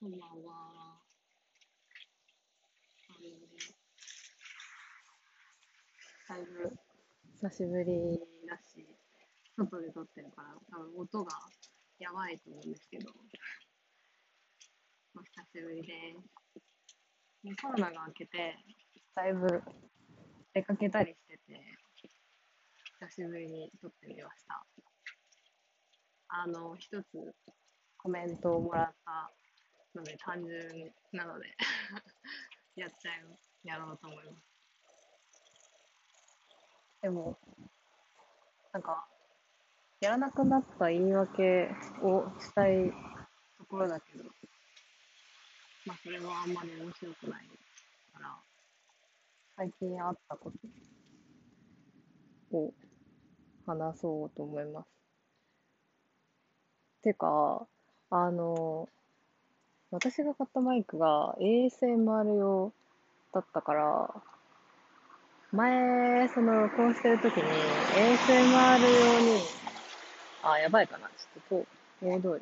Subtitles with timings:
[0.00, 0.96] こんばんは。
[6.26, 6.72] だいぶ
[7.34, 8.88] 久しぶりだし、
[9.58, 11.32] 外で撮ってるから、多分音が
[11.98, 13.10] やばいと思うんですけど、
[15.18, 16.16] お久しぶりで
[17.52, 17.60] す。
[17.60, 18.56] コロナが明けて、
[19.14, 19.62] だいぶ
[20.54, 21.60] 出かけたりしてて、
[23.00, 24.64] 久しぶりに撮ってみました。
[26.28, 27.34] あの、一つ
[27.98, 29.30] コメントをもらった
[29.94, 31.56] ので、単純なので
[32.76, 34.50] やっちゃう、やろうと思います。
[37.02, 37.38] でも、
[38.72, 39.08] なんか、
[40.00, 41.68] やらなくなった言い訳
[42.02, 42.90] をしたい
[43.58, 44.24] ところだけど、
[45.86, 47.46] まあ、それはあんまり面白くない
[48.12, 48.38] から、
[49.56, 50.52] 最近あったこ
[52.50, 52.74] とを
[53.66, 54.88] 話そうと思います。
[57.02, 57.66] てか、
[58.10, 58.88] あの、
[59.92, 62.72] 私が買ったマイクが ASMR 用
[63.34, 64.14] だったから、
[65.52, 69.40] 前、その録音してる時に ASMR 用に、
[70.42, 71.08] あ、やばいかな。
[71.08, 71.66] ちょっ
[72.00, 72.40] と大通りね。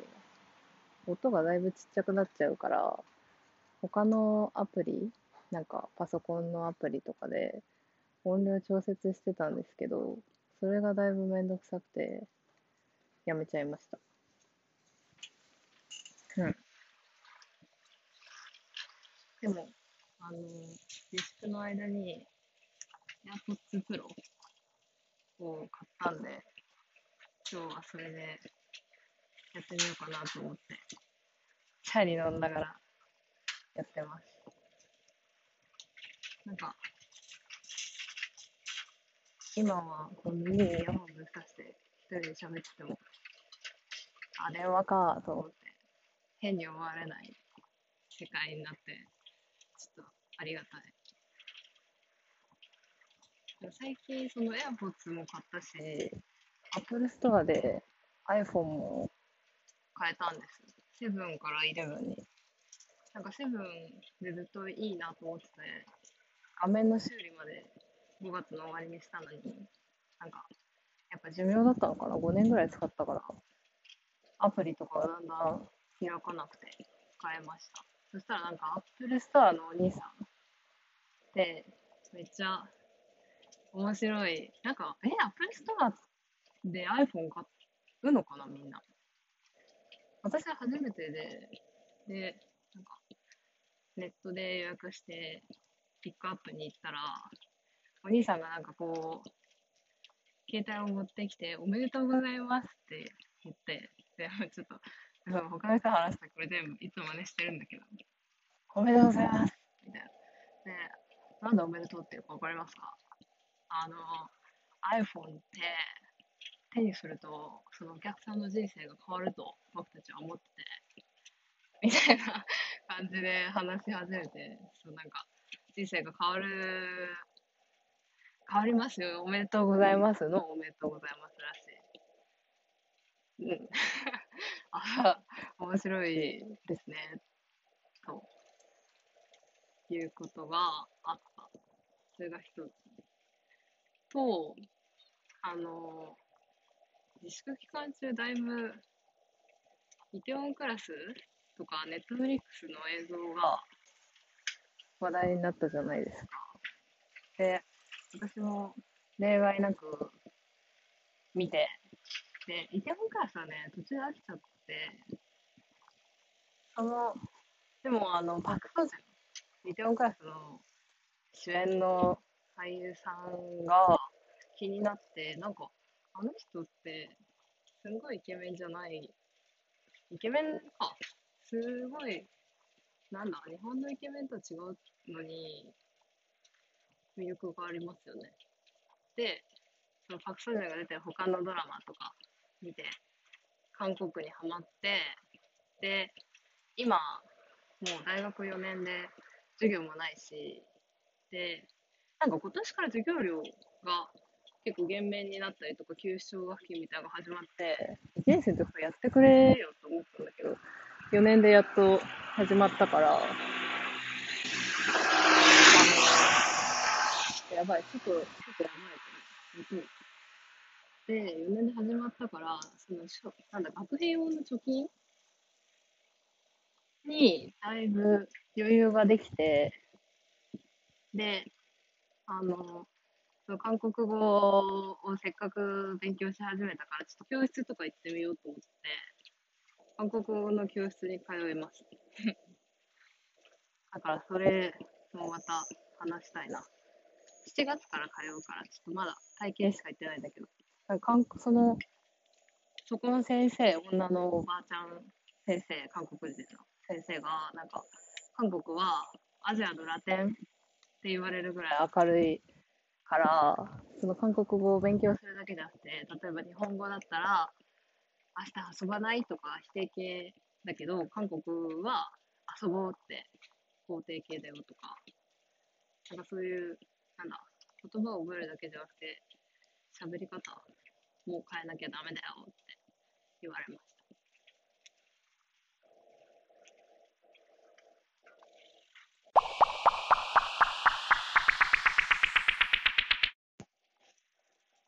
[1.07, 2.99] 音がだいぶちっちゃくなっちゃうから、
[3.81, 5.09] 他のアプリ、
[5.51, 7.63] なんかパソコンのアプリとかで
[8.25, 10.19] 音量調節してたんですけど、
[10.59, 12.27] それがだいぶめんどくさくて、
[13.25, 13.97] やめちゃいました。
[16.37, 16.55] うん。
[19.41, 19.69] でも、
[20.19, 20.37] あの、
[21.11, 22.25] 自粛の間に
[23.25, 24.03] AirPods Pro
[25.39, 26.43] を買ったんで、
[27.49, 28.19] 今日はそれで
[29.53, 30.75] やってみようかなと思って、
[31.83, 32.75] チャリ飲んだから
[33.75, 34.25] やってます。
[36.45, 36.75] なんか、
[39.55, 42.99] 今はこう耳にイヤホンぶっ刺して一人で喋ってても、
[44.39, 45.55] あ、電話かと思って、
[46.39, 47.33] 変に思われない
[48.09, 49.07] 世界になって、
[49.79, 50.93] ちょっとありがたい。
[53.71, 56.11] 最近その AirPods も買ったし、
[56.75, 57.83] Apple Store で
[58.27, 59.11] iPhone も
[59.99, 60.59] 変えたんです。
[60.99, 62.27] セブンからイレブンに。
[63.13, 63.63] なんかセブン
[64.21, 65.51] でずっといいなと思ってて、
[66.61, 67.65] 画面の修理まで
[68.21, 69.41] 5月の終わりにしたのに、
[70.19, 70.45] なんか、
[71.09, 73.21] やっぱ寿命だったのかな ?5 年ぐらい使ったから、
[74.39, 75.67] アプリとかがだんだん
[75.99, 76.67] 開かなくて
[77.23, 77.88] 変えました。
[78.11, 80.25] そしたらなんか Apple Store のお兄さん
[81.35, 81.65] で、
[82.13, 82.63] めっちゃ
[83.73, 84.51] 面白い。
[84.63, 85.93] なんか、え、Apple Store
[86.71, 87.43] で iPhone 買
[88.03, 88.81] うのかなみんな。
[90.23, 91.49] 私は初めてで、
[92.07, 92.35] で、
[92.73, 92.97] なんか、
[93.95, 95.43] ネットで予約して、
[96.01, 96.99] ピックアップに行ったら、
[98.03, 99.29] お兄さんがなんかこう、
[100.49, 103.11] 携帯を持ってきて、おめでとうございますって
[103.43, 104.75] 言って、で、ちょっと、
[105.29, 107.83] その他の人話したらこれ全部いつも真似してるんだけど、
[108.75, 109.53] おめでとうございます
[109.85, 110.09] みたいな。
[110.65, 110.73] で、
[111.41, 112.97] なんでおめでとうっていうかわかりますか？
[113.69, 113.95] あの、
[114.97, 115.61] iPhone って
[116.73, 120.65] 手にすると、そのお客さんの人生が変わると僕たちは思ってて、
[121.81, 122.45] みたいな
[122.87, 125.25] 感じで話し始めて、そうなんか、
[125.75, 127.15] 人生が変わる、
[128.51, 131.67] 変わりますよ、おめでとうございますのおめでとうございますらし
[133.39, 133.51] い。
[133.51, 133.69] うん。
[134.71, 135.19] あ、
[135.57, 137.19] 面白いですね。
[138.05, 138.23] と
[139.89, 140.57] いうことが
[141.03, 141.49] あった。
[142.15, 142.71] それが一つ。
[144.11, 144.55] と、
[145.41, 146.15] あの、
[147.23, 148.73] 自粛期間中だいぶ、
[150.11, 150.93] イテウォンクラス
[151.57, 153.63] とか、ネットフリックスの映像が
[154.99, 156.31] 話題になったじゃないですか。
[157.37, 157.63] で、
[158.15, 158.75] 私も
[159.17, 160.11] 例外なく
[161.33, 161.67] 見て、
[162.47, 164.75] で、イテウォンクラスはね、途中で飽きちゃって、
[166.75, 167.15] その、
[167.81, 170.61] でもあの、パク・ソジュン、イテウォンクラスの
[171.33, 172.19] 主演の
[172.55, 173.97] 俳優さんが
[174.57, 175.67] 気になって、なんか、
[176.13, 177.09] あの人って、
[177.81, 179.09] すごいイケメンじゃない、
[180.11, 180.95] イケメンか、
[181.45, 182.27] すごい、
[183.11, 184.77] なんだ、日本のイケメンと違う
[185.11, 185.65] のに、
[187.17, 188.31] 魅力がありますよね。
[189.15, 189.43] で、
[190.07, 192.13] そのパク・ソジュンが出てる他のドラマとか
[192.61, 192.85] 見て、
[193.79, 194.99] 韓国にハマって、
[195.79, 196.11] で、
[196.75, 197.01] 今、も
[198.01, 199.07] う大学4年で
[199.55, 200.61] 授業もないし、
[201.31, 201.63] で、
[202.19, 203.45] なんか今年から授業料が
[204.65, 210.57] 結構減免になったりとか、給奨学金みたいなのが始まって、1年生の時からやってくれよと思ったんだけど、
[211.13, 212.01] 4年でやっと
[212.35, 213.19] 始まったから、あ
[215.85, 215.93] の、
[217.55, 218.23] やばい、ちょっと、ちょっ
[218.57, 218.75] とやば
[219.61, 219.85] いと思う。
[221.09, 221.37] って。
[221.49, 224.87] 4年で始まったから、その、しょなんだ、学費用の貯金
[227.05, 229.73] にだいぶ余裕ができて、
[231.13, 231.51] で、
[232.27, 232.85] あ、の
[233.57, 238.63] 韓国語をせっかく勉強し始めたから、ちょっと教室とか行ってみようと思って、
[239.97, 241.83] 韓国語の教室に通います。
[243.91, 244.75] だからそれ
[245.13, 245.63] もまた
[245.97, 246.63] 話したいな。
[247.57, 250.47] 7月から通うから、ちょっとまだ体験しか行ってないんだけど、
[250.97, 251.77] 韓その、
[252.85, 255.05] そこの先生、女のおばあちゃん
[255.45, 256.63] 先生、韓国人の。
[256.87, 257.83] 先生が、なんか、
[258.35, 260.29] 韓国はアジアのラテンっ
[261.01, 262.41] て言われるぐらい明るい
[263.03, 263.55] から、
[264.01, 267.51] その韓国語を勉強するだけじゃなくて、例えば日本語だったら、
[268.39, 270.33] 明日遊ばないとか否定形
[270.65, 271.41] だけど、韓国
[271.83, 272.09] は
[272.59, 273.29] 遊ぼうって
[273.87, 274.95] 肯定形だよとか、
[276.09, 276.79] なんかそういう、
[277.17, 277.37] なんだ、
[277.93, 279.21] 言葉を覚えるだけじゃなくて、
[279.93, 280.39] 喋り方
[281.29, 282.21] もう変えなきゃダメだ。
[282.21, 282.51] よって
[283.43, 283.99] 言われました。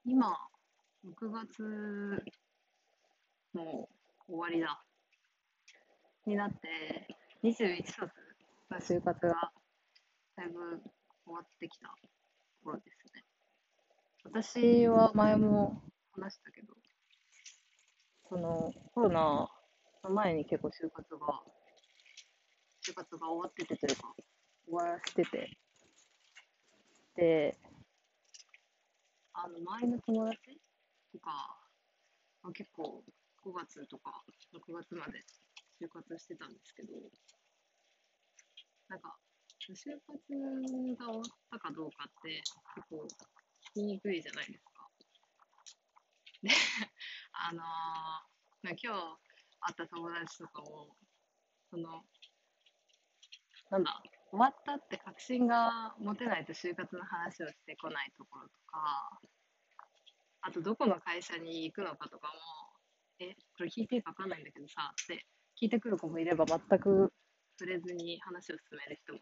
[0.04, 0.36] 今、
[1.06, 1.62] 6月
[3.54, 3.88] の
[4.28, 4.84] 終わりだ。
[6.26, 7.08] になって、
[7.44, 8.12] 21卒
[8.72, 9.52] の就活が
[10.38, 10.46] だ。
[10.46, 10.82] いぶ
[11.24, 11.94] 終わってきた
[12.64, 13.24] 頃ですね。
[14.24, 16.74] 私は前も話したけど、
[18.28, 19.50] そのコロナ
[20.04, 21.42] の前に結構就活が、
[22.86, 24.14] 就活が終わっててというか、
[24.66, 25.58] 終わらせてて、
[27.16, 27.58] で、
[29.34, 30.62] あの、周りの友達
[31.12, 31.32] とか、
[32.44, 33.04] まあ、結構
[33.44, 34.24] 5月とか
[34.54, 35.20] 6月まで
[35.82, 36.94] 就活してたんですけど、
[38.88, 39.16] なんか、
[39.60, 40.18] 就活
[40.98, 42.42] が終わったかどうかって
[42.76, 43.08] 結構
[43.72, 44.71] 聞きにくいじゃないですか。
[46.44, 46.50] で、
[47.34, 49.22] あのー、今日
[49.60, 50.98] 会った友達とかも、
[51.70, 52.04] その、
[53.70, 54.02] なんだ、
[54.32, 59.22] 終わったって確信が持てないと就活の話をしてこないところとか、
[60.42, 62.34] あとどこの会社に行くのかとかも、
[63.20, 65.26] え、これ聞いていいかわかんないんだけどさ、って
[65.62, 67.14] 聞いてくる子もいれば全く
[67.60, 69.20] 触れずに話を進める人も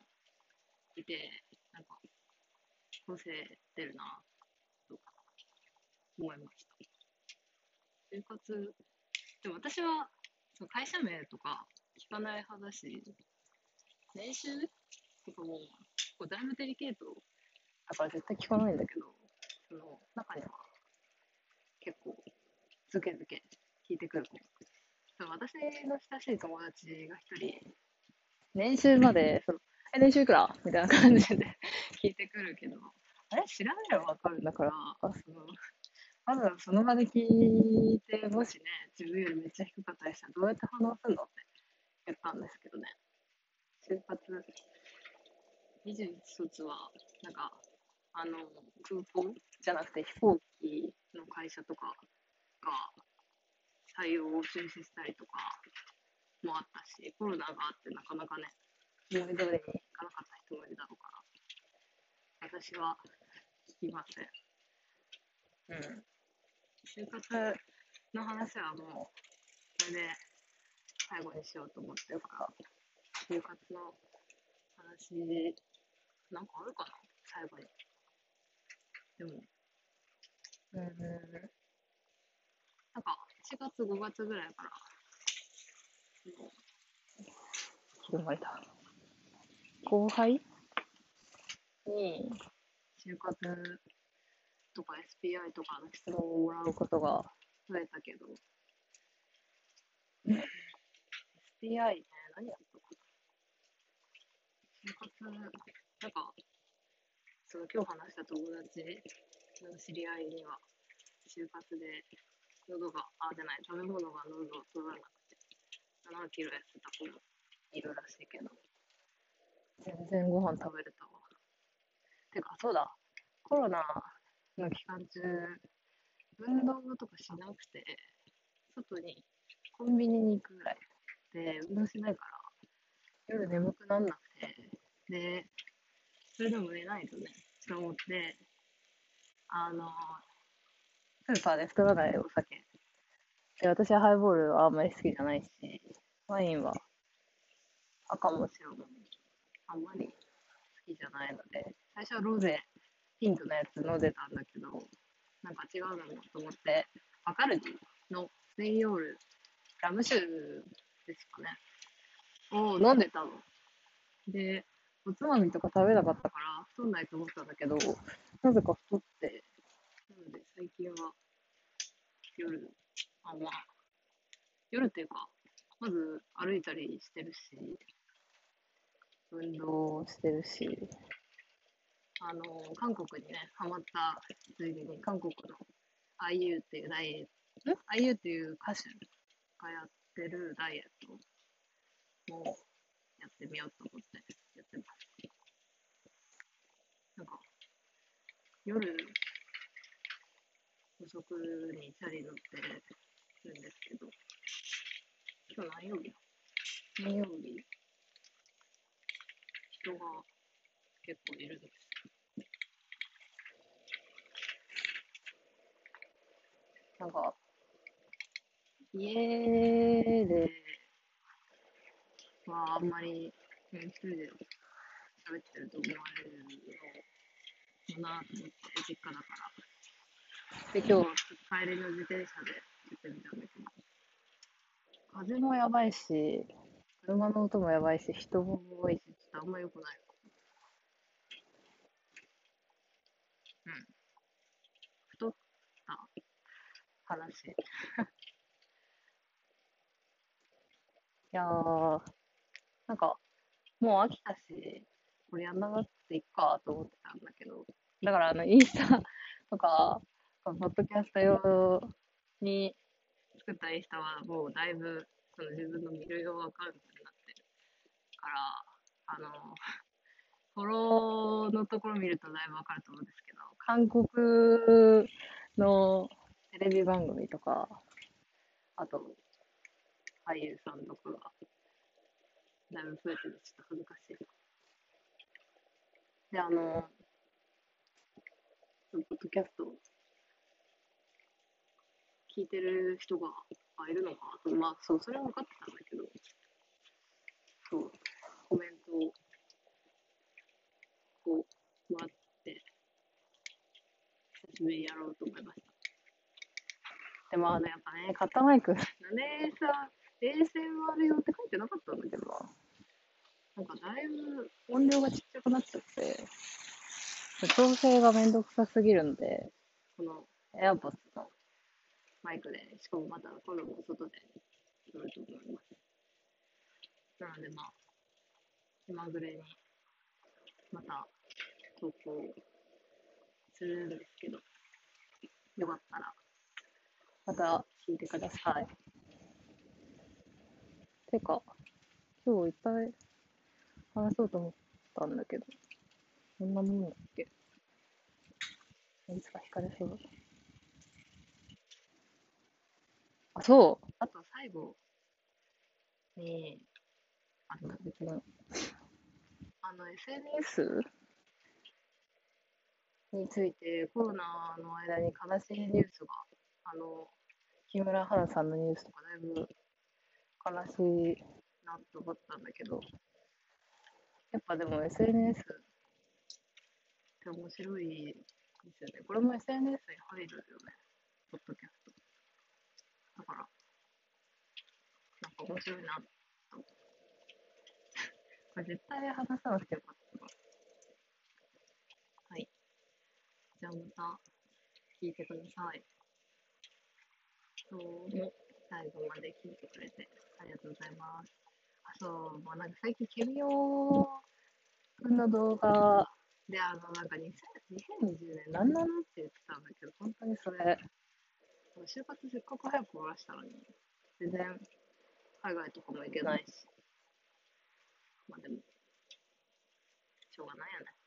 [0.95, 1.43] いて、
[1.73, 1.99] なんか、
[3.05, 4.21] 個性出るな、
[4.87, 4.99] と
[6.17, 6.88] 思いました。
[8.11, 8.75] 就活、
[9.43, 10.09] でも私は、
[10.55, 11.65] その会社名とか
[11.99, 13.03] 聞かない派だし、
[14.15, 14.47] 年収
[15.25, 15.59] とかも、
[16.17, 17.05] こうだいぶデリケート。
[17.89, 19.15] だから絶対聞かないんだけど、
[19.69, 20.49] その中には
[21.79, 22.17] 結構
[22.89, 23.41] ズケズケ
[23.89, 24.37] 聞いてくる子。
[25.27, 25.53] 私
[25.85, 27.75] の親しい友達が一人、
[28.53, 29.59] 年収まで、その
[29.95, 30.55] え、年収いくら？
[30.63, 31.57] みたいな感じで
[32.03, 32.77] 聞いてくるけど、
[33.31, 33.43] あれ？
[33.43, 33.65] 調べ
[33.95, 34.71] ればわかるんだから、
[35.01, 35.13] その
[36.29, 38.61] まずはその場で聞いて、もしね、
[38.93, 41.41] 自分よりめっちゃ低かったりしたらどうやって反応するのって
[42.05, 42.85] 言ったんですけどね。
[43.81, 44.13] 就活
[45.89, 46.93] 21卒は、
[47.25, 47.49] なんか、
[48.13, 48.45] あの、
[48.85, 51.97] 空港じゃなくて飛行機の会社とか
[52.61, 52.93] が
[53.97, 55.41] 採用を中止したりとか
[56.45, 58.53] もあったし、コロナがあってなかなかね、
[59.17, 59.59] 思い通りにい
[59.97, 62.95] かなかった人もいるだろうから、私は
[63.81, 64.29] 聞きません。
[65.69, 66.03] うん。
[66.95, 67.53] 就活
[68.13, 69.11] の話はもう、こ
[69.89, 70.09] れで
[71.07, 72.49] 最後にしようと思ってるから、
[73.29, 73.93] 就活の
[74.75, 75.55] 話、
[76.31, 76.91] なんかあるかな？
[77.25, 77.65] 最後に。
[79.19, 79.43] でも、
[80.73, 80.81] うん、
[82.93, 83.17] なんか
[83.51, 84.71] 4月、5月ぐらいから、
[88.01, 88.61] 広まりた。
[89.85, 90.41] 後輩
[91.85, 92.31] に、
[92.97, 93.37] 就活
[94.79, 97.19] とか SPI とかの質問をもらうことが
[97.67, 98.31] 増えたけど、
[101.59, 102.07] SPI ね、
[102.39, 102.87] 何やったか
[104.79, 105.51] 就活、なん
[106.15, 106.31] か、
[107.45, 109.03] その今日話した友達
[109.67, 110.55] の知り合いには、
[111.27, 112.07] 就活で
[112.71, 115.35] 喉が、あ、じゃない、食べ物が喉を通らなくて、
[116.07, 117.19] 7キロ痩せた子も
[117.73, 118.47] いるらしいけど、
[119.83, 121.11] 全然ご飯食べれたわ。
[122.31, 122.87] てか、そうだ、
[123.43, 123.83] コロナ
[124.59, 125.21] の期間中、
[126.39, 127.83] 運動とかしなくて、
[128.75, 129.23] 外に
[129.77, 130.77] コンビニに行くぐらい
[131.33, 132.31] で、運動しないから、
[133.27, 134.69] 夜眠くなんなくて、
[135.09, 135.45] で、
[136.35, 137.23] それでも寝ないとね、
[137.67, 138.37] と思って、
[139.47, 139.87] あの、
[141.25, 142.65] スーパーで太らないお酒。
[143.61, 145.81] で私はハイボールはあんまり好きじゃないし、
[146.27, 146.73] ワインは
[148.07, 148.85] 赤も白も
[149.67, 150.13] あんまり好
[150.85, 152.59] きじゃないので、最初はロゼ、
[153.19, 154.87] ピンクのやつ飲んでたんだけど、
[155.43, 155.97] なんか違うの
[156.33, 156.87] と思って、
[157.25, 159.17] バカルディのスイヨール、
[159.81, 160.25] ラム酒で
[161.15, 161.49] すかね。
[162.51, 163.31] を飲んでたの。
[164.27, 164.65] で、
[165.05, 167.77] おつまみとか食べなかったから太んないと思ったんだけど、
[168.41, 169.43] なぜか太って、
[170.09, 171.13] なので最近は
[172.37, 172.71] 夜、
[173.23, 173.65] あ、まあ、
[174.71, 175.27] 夜っていうか、
[175.79, 177.57] まず歩いたりしてるし、
[179.31, 180.87] 運動してるし、
[182.29, 182.43] あの、
[182.75, 184.21] 韓国にね、ハマった
[184.55, 185.57] ついでに、韓国の
[186.29, 187.27] IU っていうダイエッ
[187.65, 188.87] ト、ん ?IU っていう歌手
[189.57, 191.13] がやってるダイエット
[192.35, 192.45] も
[193.17, 194.17] やってみようと思って
[194.53, 195.09] やってます。
[197.17, 197.39] なんか、
[198.63, 198.95] 夜
[201.01, 201.33] 遅く
[201.73, 204.05] にチャリ乗ってるんですけど、
[205.49, 206.19] 今日何曜日だ？
[206.93, 207.65] 金曜日？
[209.81, 210.23] 人が
[211.01, 211.88] 結構いるんです。
[216.99, 217.33] なんか、
[218.93, 220.51] 家で
[222.45, 223.33] はああんまり、
[223.71, 224.27] ね、一人で
[225.23, 226.49] 喋ってると思われるの
[228.03, 229.25] かなと思って、実家だか
[230.65, 230.73] ら。
[230.73, 231.15] で、今日、
[231.47, 233.65] 帰りの自転車で行ってみたんだけど、
[235.13, 236.45] 風もやばいし、
[237.03, 239.99] 車の音もやばいし、人も多いし、ちょっとあんま良くない。
[243.67, 243.87] うん。
[245.07, 245.33] 太っ
[247.07, 247.55] た話。
[251.31, 252.01] いやー、
[252.87, 253.17] なんか、
[253.79, 254.83] もう飽きたし、
[255.29, 257.65] これやんなくていいかと思ってたんだけど、
[258.01, 259.03] だからあの、インスタ
[259.49, 260.01] とか、
[260.43, 261.93] ポッドキャスト用
[262.41, 262.75] に
[263.37, 267.43] 作ったインスタはもうだいぶその自分の見る用アカウントになってる
[268.17, 268.63] から、
[269.05, 269.55] あの、
[270.55, 274.07] フォローのところ見るとだいぶわかると思うんですけど、韓国
[275.57, 276.09] の
[276.59, 277.69] テレビ番組とか、
[278.75, 279.15] あと、
[280.27, 281.17] 俳優さんとかが、
[282.69, 284.17] だいぶ増えててちょっと恥ずかしい。
[286.33, 286.83] で、あの、
[288.91, 289.63] ポッドキャスト
[292.35, 293.29] 聞いてる人が
[293.77, 296.03] あいるのかなと、まあ、そう、それは分かってたんだけど、
[297.69, 297.91] そう、
[298.49, 299.13] コメントを、
[301.23, 301.47] こ
[301.89, 302.09] う、もらっ
[302.43, 302.61] て、
[304.41, 305.58] 久しぶりにやろうと思いまし
[307.39, 307.43] た。
[307.43, 308.87] でも、あの、やっぱね、買ったマイク、なんで
[309.59, 309.89] さ、
[310.21, 312.51] ASMR 用って書いてなかったんだけどな。
[313.55, 316.27] なんか、だいぶ音量がちっちゃくなっちゃって、
[317.55, 319.51] 調整がめんどくさすぎるんで、
[319.95, 321.29] この AirPods の
[322.23, 324.11] マイクで、しかもまた今度も外で
[324.91, 325.79] 撮ると思います。
[327.19, 327.71] なのでまあ、
[328.85, 329.41] 気まぐれに
[330.71, 331.07] また
[331.79, 332.35] 投稿
[333.53, 334.39] するんですけど、
[335.57, 336.18] よかったら
[337.29, 338.65] また聞いてください。
[341.11, 341.43] てか、
[342.25, 342.91] 今日いっぱい
[343.93, 344.53] 話そうと思っ
[344.95, 345.45] たんだけど、
[346.39, 347.21] こんなもんだっけ？
[347.21, 347.27] い
[349.21, 349.95] つか惹かれそうだ。
[353.35, 353.85] あ、そう。
[353.99, 354.75] あと最後
[356.17, 356.59] に、
[357.47, 358.23] あの、
[359.61, 360.81] あの、SNS
[363.11, 366.07] についてコロナの間に悲しいニュースが、
[366.63, 367.07] あの、
[367.71, 369.45] 木村花さんのニュースとかだいぶ
[370.41, 371.23] 悲しい
[371.63, 372.81] なと思ったんだけど、
[374.31, 375.45] やっぱでも SNS っ
[377.21, 379.05] て面白いですよね。
[379.05, 379.77] これも SNS に
[380.09, 380.73] 入るよね。
[381.29, 383.21] ポッドキャスト。
[383.21, 386.01] だから、なんか面白いな
[386.49, 386.57] と。
[386.57, 386.65] こ
[388.57, 390.27] れ絶対話さなくてよかったな。
[392.29, 392.49] はい。
[393.59, 394.19] じゃあまた
[394.99, 395.98] 聞いてください。
[397.69, 397.85] 今日
[398.17, 398.31] も
[398.67, 400.09] 最後まで聞いてくれて。
[400.41, 401.33] ありがとうございます。
[401.83, 403.49] あ、そう、もうなんか最近、ケミオ
[404.97, 406.07] くんの動画。
[406.49, 407.29] で、あの、なんか2000
[407.69, 410.77] 2020年なんなのって言ってたんだけど、本当にそれ、
[411.85, 413.51] 就活せっかく早く終わらしたのに、
[414.19, 414.59] 全然
[415.43, 416.65] 海外とかも行けないし、
[418.27, 418.57] まあでも、
[420.31, 420.98] しょうがないよね。